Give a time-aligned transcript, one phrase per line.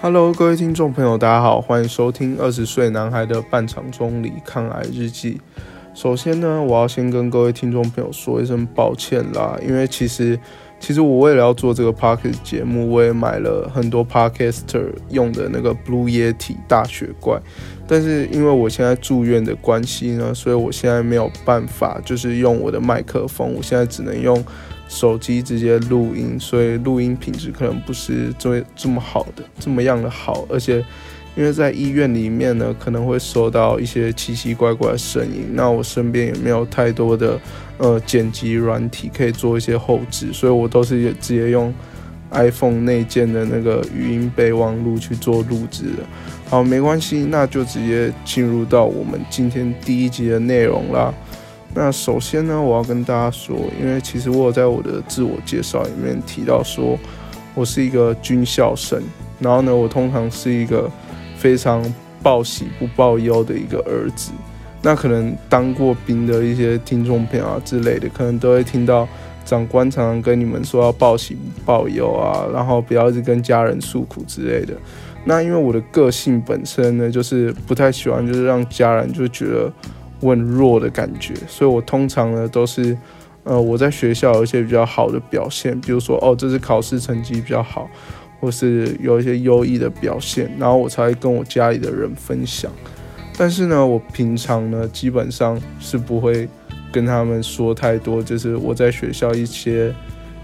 [0.00, 5.40] Hello，各位听众朋友，大家好，欢迎收听二十岁男孩的半场中离抗癌日记。
[5.92, 10.38] 首先呢，我要先跟各位听众朋友说一声抱歉啦，因为其实
[10.78, 17.36] 其实我为了要做这个 podcast 节目，我也买了很多 podcaster 用的那个 Blue Yeti 大雪怪，
[17.88, 24.44] 但是因为我现在住院的关系呢，所以我现在没有办法就是用我的麦克风，我现在只能用。
[24.88, 30.46] 手机直接录音，所以录音品质可能不是这这么好的，这么样的好。
[30.48, 30.84] 而且，
[31.36, 35.50] 因为在医院里面呢，可能会收到一些奇奇怪怪的声音。
[35.52, 37.38] 那我身边也没有太多的
[37.76, 41.72] 呃剪辑软体可以做一些后置，所以我都是直接用
[42.30, 46.02] iPhone 内建的那个语音备忘录去做录制的。
[46.48, 51.12] 好，没关系，那就直接进入到我们今天第一集的内容啦。
[51.80, 56.98] 那首先呢，我要跟大家说，因为其实我有在我的自我介绍里面提到说，
[57.54, 59.00] 我是一个军校生，
[59.38, 60.90] 然后呢，我通常是一个
[61.36, 61.80] 非常
[62.20, 64.32] 报喜不报忧的一个儿子。
[64.82, 69.06] 那可能当过兵的一些听众朋友啊之类的，可能都会听到
[69.44, 74.74] 长官常常跟你们说要报喜不报忧啊，然后不要一直跟家人诉苦之类的。
[75.24, 79.72] 那因为我的个性本身呢，就是不太喜欢，就是让家人就觉得。
[80.20, 82.96] 我很弱的感觉，所以我通常呢都是，
[83.44, 87.88] 呃，我在学校有一些比较好的表现，比如说哦，这次考试成绩比较好，
[88.40, 92.70] 或是有一些优异的表现，然后我才会跟我家里的人分享。
[93.36, 96.48] 但是呢，我平常呢基本上是不会
[96.90, 99.94] 跟他们说太多，就是我在学校一些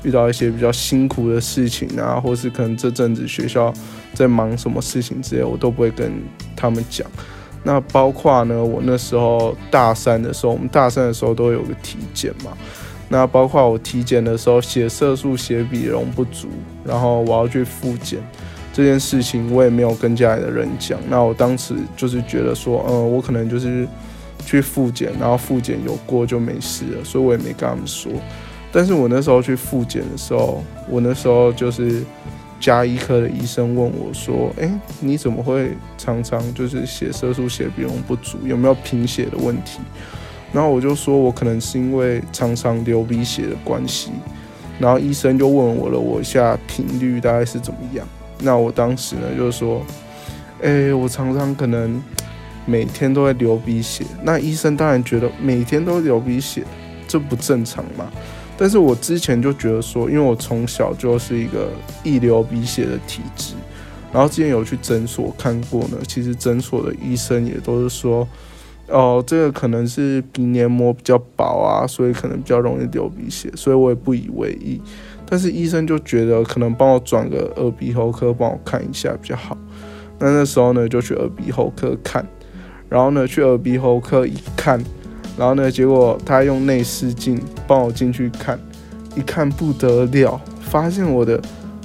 [0.04, 3.74] 遇到一些比较辛苦的事情啊，或是可能这阵子学校
[4.12, 6.12] 在忙什么事情之类，我都不会跟
[6.54, 7.10] 他们讲。
[7.66, 12.52] 那包括呢，我那时候大三的时候，我们大三的时候都有个体检嘛。
[13.08, 16.48] 那包括我体检的时候，血色素、血比容不足，
[16.84, 18.20] 然后我要去复检
[18.72, 20.98] 这件事情，我也没有跟家里的人讲。
[21.08, 23.88] 那我当时就是觉得说，嗯，我可能就是
[24.44, 28.12] 去复检，然后复检有过就没事了，所以我也没跟他们说。
[28.70, 32.02] 但是我那时候去复检的时候，我那时候就是。
[32.64, 38.38] 加医科的医生问我说：“哎，你怎么会常常就是血色素、血比容不足？
[38.42, 39.80] 有没有贫血的问题？”
[40.50, 44.12] 然后我就说：“我可能是因为常常流鼻血的关系。”
[44.80, 48.08] 然后医生就问我了，我一下频率大概是怎么样？
[48.38, 49.84] 那我当时呢就是说
[50.64, 52.02] ：“哎，我常常可能
[52.64, 56.64] 每天都会流鼻血。”那医生当然觉得每天都流鼻血，
[57.06, 58.10] 这不正常嘛？
[58.56, 61.68] 但是我之前就觉得说，因为我从小就是一个
[62.04, 63.54] 易流鼻血的体质，
[64.12, 68.26] 然后之前有去诊所看过呢，其实诊所的医生也都是说，
[68.88, 74.80] 哦，这个可能是鼻黏膜比较薄啊，所以可能比较容易流鼻血，所以我也不以为意。
[75.26, 79.58] 但是医生就觉得可能帮我转个耳鼻喉科帮我看一下比较好。
[80.20, 82.24] 那那时候呢就去耳鼻喉科看，
[82.88, 84.80] 然后呢去耳鼻喉科一看。
[85.36, 85.70] 然后呢？
[85.70, 88.58] 结果他用内视镜帮我进去看，
[89.16, 91.40] 一看不得了，发现我的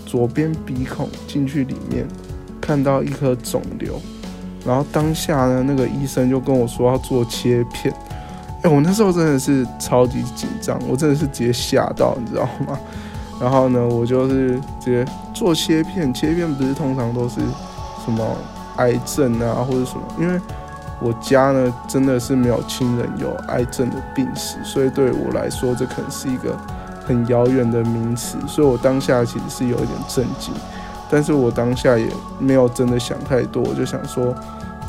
[0.06, 2.08] 左边鼻孔进去里面
[2.62, 4.00] 看到一颗肿瘤。
[4.66, 7.94] 然后当下呢，那个医生就跟我说要做切片。
[8.62, 12.78] 哎，我那时候真的是超级紧张，我真的是直接吓到，你知道吗？
[13.42, 16.14] 然后呢，我就是直接做切片。
[16.14, 17.36] 切片不是通常都是
[18.04, 18.38] 什么
[18.76, 20.04] 癌症啊，或者什么？
[20.20, 20.40] 因为
[21.02, 26.54] 我家呢，真的是没有亲人有癌症的病史，所以对我来说，这可能是一个
[27.06, 30.54] 很遥远的名词，所以我当下其实是有一点震惊，
[31.10, 32.08] 但是我当下也
[32.38, 34.36] 没有真的想太多，我就想说，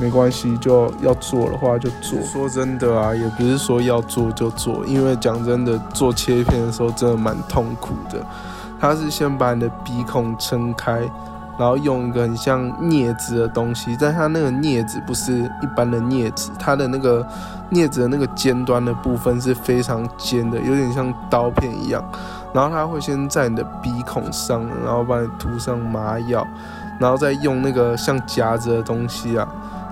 [0.01, 2.21] 没关系，就要做的话就做。
[2.23, 8.27] 说真的啊，也不是说要做就做，因为讲真的，做切片的时候真的蛮痛苦的，
[8.81, 11.03] 他是先把你的鼻孔撑开。
[11.61, 17.23] 然后用一个很像镊子的东西，但它那个镊子不是一般的镊子，它的那个
[17.71, 22.03] 镊子的那个尖端的部分是非常尖的，有点像刀片一样。
[22.55, 26.47] 然后它会先在你的鼻孔上，然后帮你涂上麻药，
[26.99, 29.47] 然后再用那个像夹子的东西啊，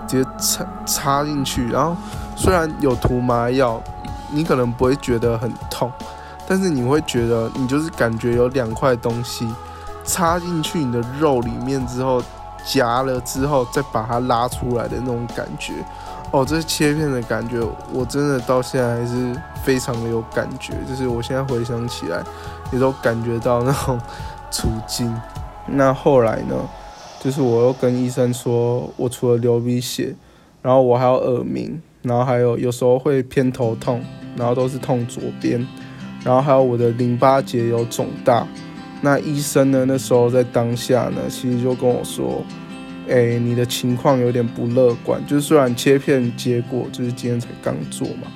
[0.07, 1.69] 直接插插进去。
[1.69, 1.95] 然后
[2.35, 3.79] 虽然有涂麻药，
[4.31, 5.93] 你可能不会觉得很痛，
[6.47, 9.47] 但是你会觉得你就是感觉有两块东西。
[10.09, 12.23] 插进去你的肉里面之后，
[12.65, 15.75] 夹了之后再把它拉出来的那种感觉，
[16.33, 17.61] 哦，这切片的感觉，
[17.93, 20.73] 我真的到现在还是非常的有感觉。
[20.89, 22.25] 就是我现在回想起来，
[22.73, 24.01] 也都感觉到那种
[24.51, 25.15] 处境。
[25.71, 26.57] 那后来呢，
[27.21, 30.17] 就是我又跟医生说，我除了流鼻血，
[30.63, 34.03] 然后我还有耳鸣，然后还有有时候会偏头痛，
[34.35, 35.67] 然后都是痛左边，
[36.25, 38.47] 然后还有我的淋巴结有肿大。
[39.01, 39.85] 那医生呢？
[39.87, 42.45] 那时候在当下呢，其实就跟我说，
[43.09, 48.27] 哎，你的情况有点不乐观，就是虽然切片结果就是今天才刚做嘛，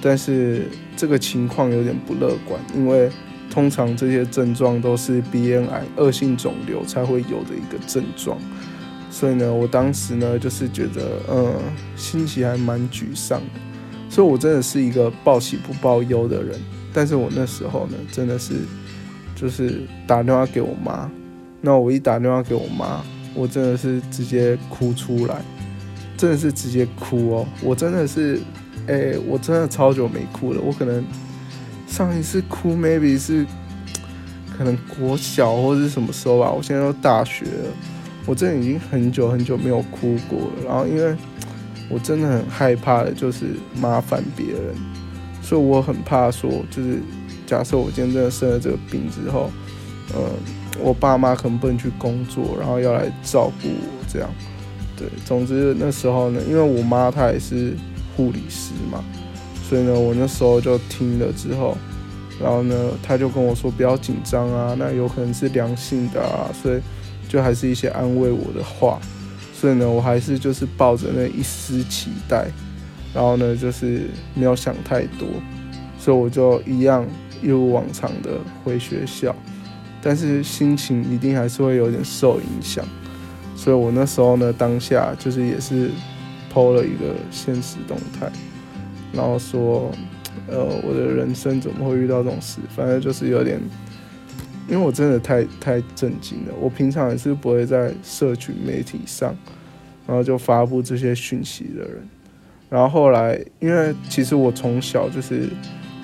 [0.00, 0.66] 但是
[0.96, 3.10] 这个情况有点不乐观，因为
[3.50, 8.38] 通常这些症状都是鼻咽癌恶性肿瘤才会有的一个症状，
[9.10, 11.52] 所以呢，我当时呢就是觉得，嗯，
[11.96, 13.60] 心情还蛮沮丧的，
[14.08, 16.58] 所以我真的是一个报喜不报忧的人，
[16.94, 18.54] 但是我那时候呢，真的是
[19.40, 21.08] 就是打电话给我妈，
[21.60, 23.02] 那我一打电话给我妈。
[23.34, 25.36] 我真的是直接哭出来，
[26.16, 27.46] 真的是直接哭哦！
[27.62, 28.40] 我真的是，
[28.88, 30.60] 哎，我真的超久没哭了。
[30.60, 31.04] 我可能
[31.86, 33.46] 上一次哭，maybe 是
[34.56, 36.50] 可能国小或者是什么时候吧。
[36.50, 37.70] 我现在都大学了，
[38.26, 40.52] 我真的已经很久很久没有哭过了。
[40.66, 41.14] 然后，因为
[41.88, 43.44] 我真的很害怕的就是
[43.80, 44.74] 麻烦别人，
[45.42, 46.98] 所以我很怕说，就是
[47.48, 49.50] 假设我今天真的生了这个病之后，
[50.14, 50.20] 呃。
[50.80, 54.30] 我爸妈可能不能去工作，然后要来照顾我，这样，
[54.96, 57.74] 对，总之那时候呢，因为我妈她也是
[58.16, 59.02] 护理师嘛，
[59.68, 61.76] 所以呢，我那时候就听了之后，
[62.40, 66.78] 然后呢，她就跟我说不要紧张啊，那有可能是良性的啊，所以
[67.28, 69.00] 就还是一些安慰我的话，
[69.52, 72.46] 所以呢，我还是就是抱着那一丝期待，
[73.12, 74.02] 然后呢，就是
[74.32, 75.26] 没有想太多，
[75.98, 77.04] 所以我就一样
[77.42, 79.34] 一如往常的回学校。
[80.00, 82.84] 但是心情一定还是会有点受影响，
[83.56, 85.90] 所以我那时候呢，当下就是也是
[86.52, 88.30] 抛了一个现实动态，
[89.12, 89.90] 然后说，
[90.46, 92.60] 呃，我的人生怎么会遇到这种事？
[92.74, 93.60] 反正就是有点，
[94.68, 96.54] 因为我真的太太震惊了。
[96.60, 99.36] 我平常也是不会在社群媒体上，
[100.06, 102.08] 然后就发布这些讯息的人。
[102.70, 105.48] 然后后来，因为其实我从小就是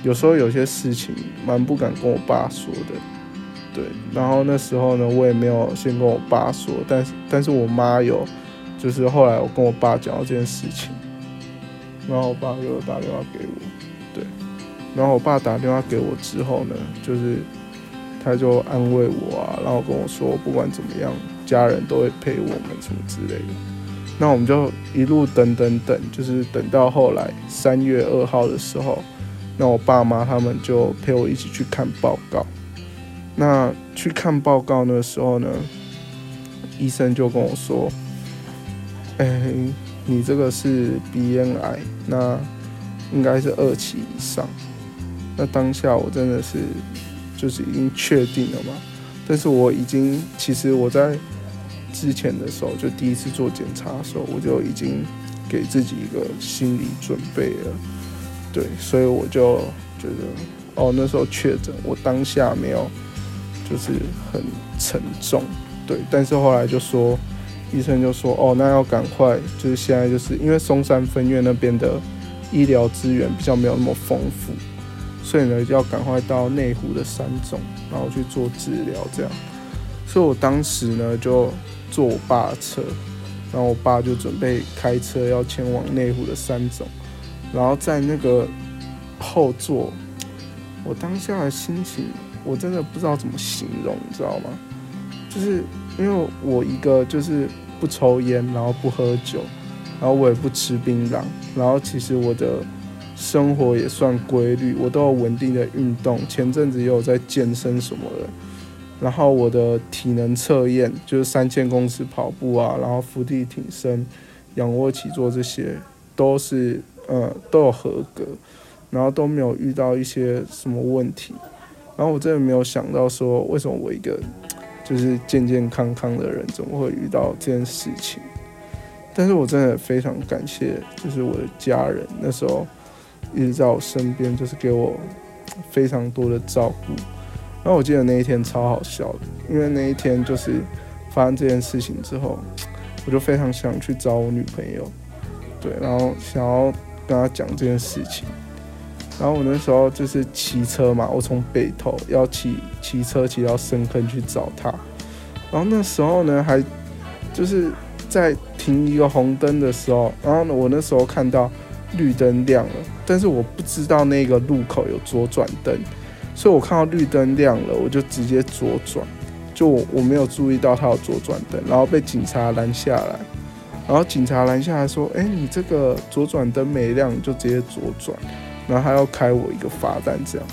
[0.04, 1.12] 有时候有些事情
[1.44, 2.94] 蛮不敢跟我爸说的。
[3.74, 8.24] 对，然后那时候呢，我也没有先跟我爸说，但是但是我妈有，
[8.78, 10.92] 就是后来我跟我爸讲到这件事情，
[12.08, 13.60] 然后我爸又打电话给我，
[14.14, 14.22] 对，
[14.94, 17.38] 然后我爸打电话给我之后呢，就是
[18.22, 21.10] 他就安慰我啊，然后跟我说不管怎么样，
[21.44, 23.54] 家人都会陪我们什么之类的，
[24.20, 29.02] 那我们就一路等等等，就是等到后来三月二号的时候，
[29.56, 32.44] 那我爸妈他们就陪我一起去看报告。
[33.36, 35.48] 那去看报告的时候呢，
[36.78, 37.90] 医生就跟我说
[39.18, 39.52] ：“哎，
[40.06, 42.38] 你这个是鼻咽癌，那
[43.12, 44.48] 应该是二期以上。”
[45.36, 46.58] 那当下我真的是
[47.36, 48.72] 就是已经确定了嘛，
[49.26, 51.18] 但是我已经其实我在
[51.92, 55.04] 之前的时候就第一次做检查的时候，我就已经
[55.48, 57.72] 给自己一个心理准备了，
[58.54, 59.58] 对，所以我就
[59.98, 60.24] 觉得
[60.76, 62.88] 哦，那时候确诊，我当下没有。
[63.66, 63.92] 就是
[64.30, 64.42] 很
[64.78, 65.42] 沉重，
[65.86, 67.18] 对，但是后来就说，
[67.72, 71.98] 医生就说，哦，那要赶快，就是现在就是因为松山分院那边的
[72.52, 74.52] 医疗资源比较没有那么丰富，
[75.24, 77.58] 所以呢，要赶快到内湖的三总，
[77.90, 79.32] 然后去做治疗，这样。
[80.06, 81.50] 所以我当时呢，就
[81.90, 82.82] 坐我爸车，
[83.50, 86.86] 然后我爸就准备开车要前往内湖的三总，
[87.54, 88.46] 然后在那个
[89.18, 89.92] 后座，
[90.84, 92.06] 我当下的心情。
[92.46, 94.50] 我真的不知道怎么形容，你知道吗？
[95.30, 95.64] 就是
[95.98, 97.48] 因为我一个就是
[97.80, 99.40] 不抽烟，然后不喝酒，
[99.98, 101.22] 然后我也不吃槟榔，
[101.56, 102.58] 然后其实我的
[103.17, 108.29] 生活也算规律，我都有稳定的运动，前阵子也有在健身什么的，
[109.00, 114.05] 然后我的体能测验就是三千公尺跑步啊，然后伏地挺身、
[114.56, 115.79] 仰卧起坐这些
[116.14, 118.25] 都是呃都有合格，
[118.91, 121.34] 然后都没有遇到一些什么问题。
[121.96, 124.19] 然后我真的没有想到说，为什么我一个
[124.84, 128.20] 就是健健康康的人，怎么会遇到这件事情？
[129.15, 132.67] 但是我真的非常感谢，就是我的家人那时候
[133.32, 134.93] 一直在我身边，就是给我
[135.70, 136.94] 非常多的照顾。
[137.63, 140.61] 然后我记得那一天超好笑的，因为那一天就是
[141.11, 142.39] 发生这件事情之后，
[143.06, 144.91] 我就非常想去找我女朋友，
[145.61, 146.73] 对，然后想要
[147.06, 148.27] 跟他讲这件事情。
[149.20, 154.75] 然后我那时候就是骑车嘛，我从北头要骑骑车骑到深坑去找他。
[155.53, 156.61] 然后那时候呢，还
[157.32, 157.70] 就是
[158.08, 161.49] 在停一个红灯的时候，然后呢，我那时候看到
[161.96, 162.73] 绿灯亮了，
[163.06, 165.79] 但是我不知道那个路口有左转灯，
[166.34, 169.06] 所以我看到绿灯亮了，我就直接左转，
[169.55, 173.17] 就我我没有注意到他有左转灯，然后被警察拦下来。
[173.86, 178.17] 然后警察拦下来说：“哎，你这个左转灯没亮，就直接左转。”
[178.67, 180.48] 然后他要开我一个罚单，这样。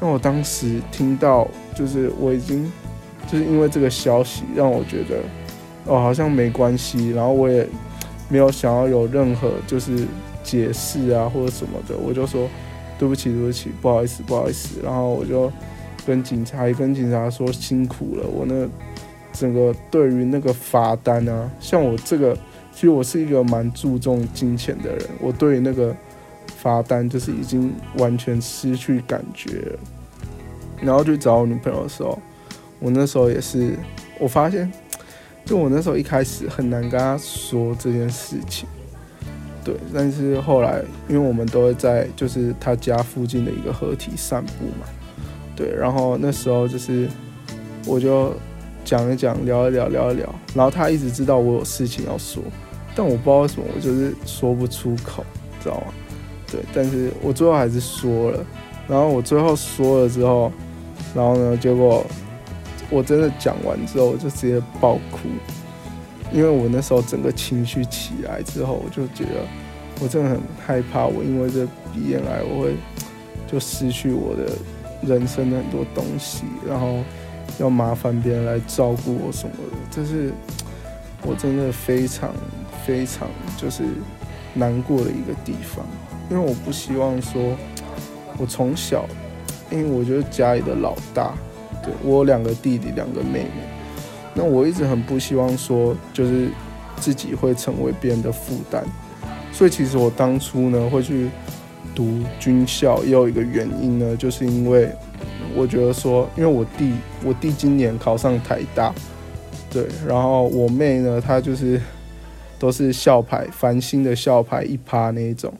[0.00, 2.70] 那我当时听到，就是我已经，
[3.26, 5.16] 就是因为这个消息，让我觉得
[5.86, 7.66] 哦，好像没关系，然后我也
[8.28, 10.06] 没有想要有任何就是
[10.42, 12.46] 解释啊或者什么的，我就说
[12.98, 15.50] 对不起，对不起，不好意思，不好意思，然后我就
[16.06, 18.68] 跟警察也跟警察说辛苦了，我那
[19.32, 22.36] 整个对于那个罚单啊，像我这个，
[22.74, 25.94] 其实我是一个蛮注重金钱的人，我对那个
[26.56, 29.78] 罚单就是已经完全失去感觉了，
[30.82, 32.18] 然后去找我女朋友的时候，
[32.80, 33.78] 我那时候也是，
[34.18, 34.70] 我发现。
[35.46, 38.66] 就我那时候一开始很难跟他说这件事情，
[39.62, 44.86] 对，但是后来因为我们都会在就是他家附近的一个河堤散步嘛，
[45.54, 47.06] 对，然后那时候就是
[47.84, 48.32] 我就
[48.84, 52.42] 讲一讲，聊一聊，聊一聊，然后他一直知道我有事情要说，
[52.94, 55.24] 但我不知道为什么我就是说不出口，
[55.62, 55.86] 知道吗？
[56.50, 58.44] 对，但是我最后还是说了，
[58.86, 60.52] 然后我最后说了之后，
[61.14, 62.04] 然后呢，结果。
[62.90, 65.26] 我真的讲完之后，我就直接爆哭，
[66.30, 69.40] 因为我那时候整个情绪起来之后，我就觉得
[70.00, 72.74] 我真的很害怕，我因为这鼻咽癌，我会
[73.50, 74.52] 就失去我的
[75.08, 76.98] 人生的很多东西，然后
[77.58, 80.32] 要麻烦别人来照顾我什么的，这是
[81.22, 82.30] 我真的非常
[82.86, 83.84] 非常就是
[84.54, 85.84] 难过的一个地方，
[86.30, 87.56] 因为我不希望说，
[88.38, 89.06] 我从小，
[89.70, 91.34] 因为我就是家里的老大。
[91.82, 93.50] 对我有两个弟弟，两个妹妹。
[94.32, 96.48] 那我一直很不希望说，就是
[96.96, 98.82] 自己会成为别人的负担。
[99.52, 101.28] 所以其实我当初呢会去
[101.94, 104.90] 读军校，也有一个原因呢，就是因为
[105.54, 106.92] 我觉得说，因为我弟
[107.24, 108.92] 我弟今年考上台大，
[109.70, 111.80] 对，然后我妹呢，她就是
[112.58, 115.52] 都是校牌繁星的校牌一趴那一种。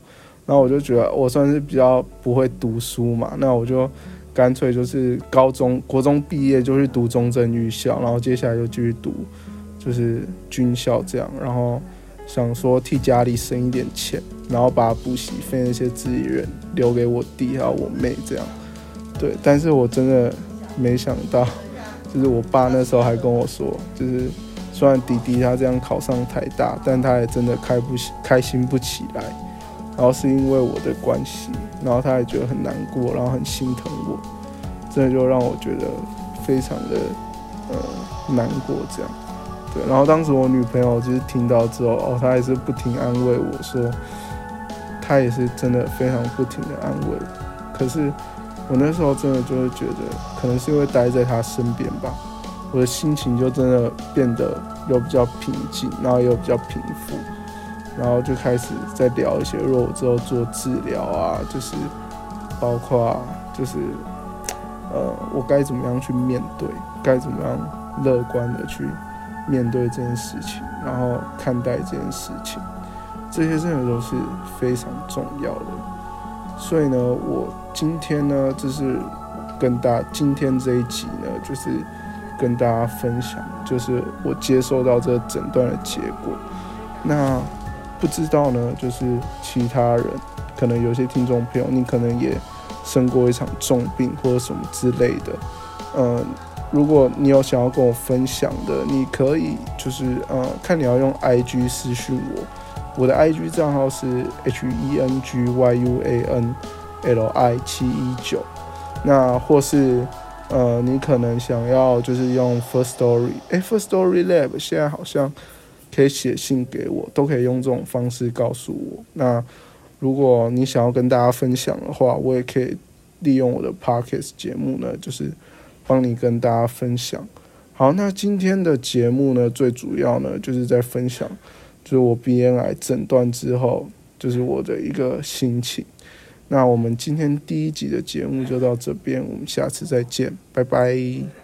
[0.47, 3.91] 然后我就觉得我算是比较不会读书嘛，那我就。
[4.35, 9.15] 干脆就是高中国中毕业就去读中正预校，然后接下来就继续读，
[9.79, 11.31] 就是军校这样。
[11.41, 11.81] 然后
[12.27, 18.45] 想说替家里省一点钱，然后把补习费那些资源留给我弟还有我妹这样。
[19.19, 20.33] 对，但是我真的
[20.77, 21.47] 没想到，
[22.13, 24.29] 就是我爸那时候还跟我说，就是
[24.73, 29.23] 虽然弟弟他这样考上台大，但他也真的开不开心不起来。
[29.97, 31.51] 然后是因为我的关系，
[31.85, 34.19] 然后他也觉得很难过，然后很心疼我，
[34.93, 35.87] 这就让我觉得
[36.45, 36.97] 非常的
[37.71, 39.11] 呃难过这样。
[39.73, 43.89] 对，然后当时我女朋友就是听到之后，哦，她也是不停安慰我说，
[45.01, 47.17] 她也是真的非常不停的安慰。
[47.73, 48.13] 可是
[48.69, 49.95] 我那时候真的就是觉得，
[50.41, 52.13] 可能是因为待在她身边吧，
[52.73, 57.17] 我的心情就真的变得又比较平静，然后又比较平复。
[57.97, 61.77] 然后就开始在聊一些，如果我之后做治疗啊，就是
[62.59, 63.79] 包括就是，
[64.93, 66.69] 呃，我该怎么样去面对，
[67.05, 67.57] 该怎么样
[68.03, 68.89] 乐观的去
[69.47, 72.61] 面对这件事情，然后看待这件事情，
[73.31, 74.17] 这些真的都是
[74.59, 75.67] 非常重要的。
[76.59, 79.01] 所以呢，我今天呢，就是
[79.59, 81.85] 跟大今天这一集呢，就是
[82.39, 86.33] 跟大家分享，就是我接受到这诊断的结果，
[87.03, 87.41] 那。
[88.01, 90.05] 不知道呢，就是其他人，
[90.59, 92.37] 可能有些听众朋友，你可能也
[92.85, 95.33] 生过一场重病或者什么之类的。
[95.97, 96.23] 嗯，
[96.71, 102.43] 如果你有想要跟我分享的，你可以就是呃，看你要用 I G 私讯我，
[102.97, 106.55] 我的 I G 账号是 H E N G Y U A N
[107.03, 108.43] L I 七一九。
[109.05, 110.07] 那或是
[110.51, 115.33] 呃，你可能想要就是用 First Story，哎，First Story Lab 现在好像。
[115.95, 119.05] 可以写信给我，都可以用这种方式告诉我。
[119.13, 119.41] 那
[120.01, 122.77] 如果你想要跟大家分享的话，我也可以
[123.21, 125.31] 利用我的 podcast 节目呢，就是
[125.87, 127.25] 帮你跟大家分享。
[127.75, 131.31] 好，那今天的节目呢，最主要呢就是在分享，
[131.85, 133.87] 就是我鼻咽癌诊断之后，
[134.19, 135.85] 就是我的一个心情。
[136.49, 141.44] 那我们今天第一集的节目就到这边，我们下次再见，拜拜。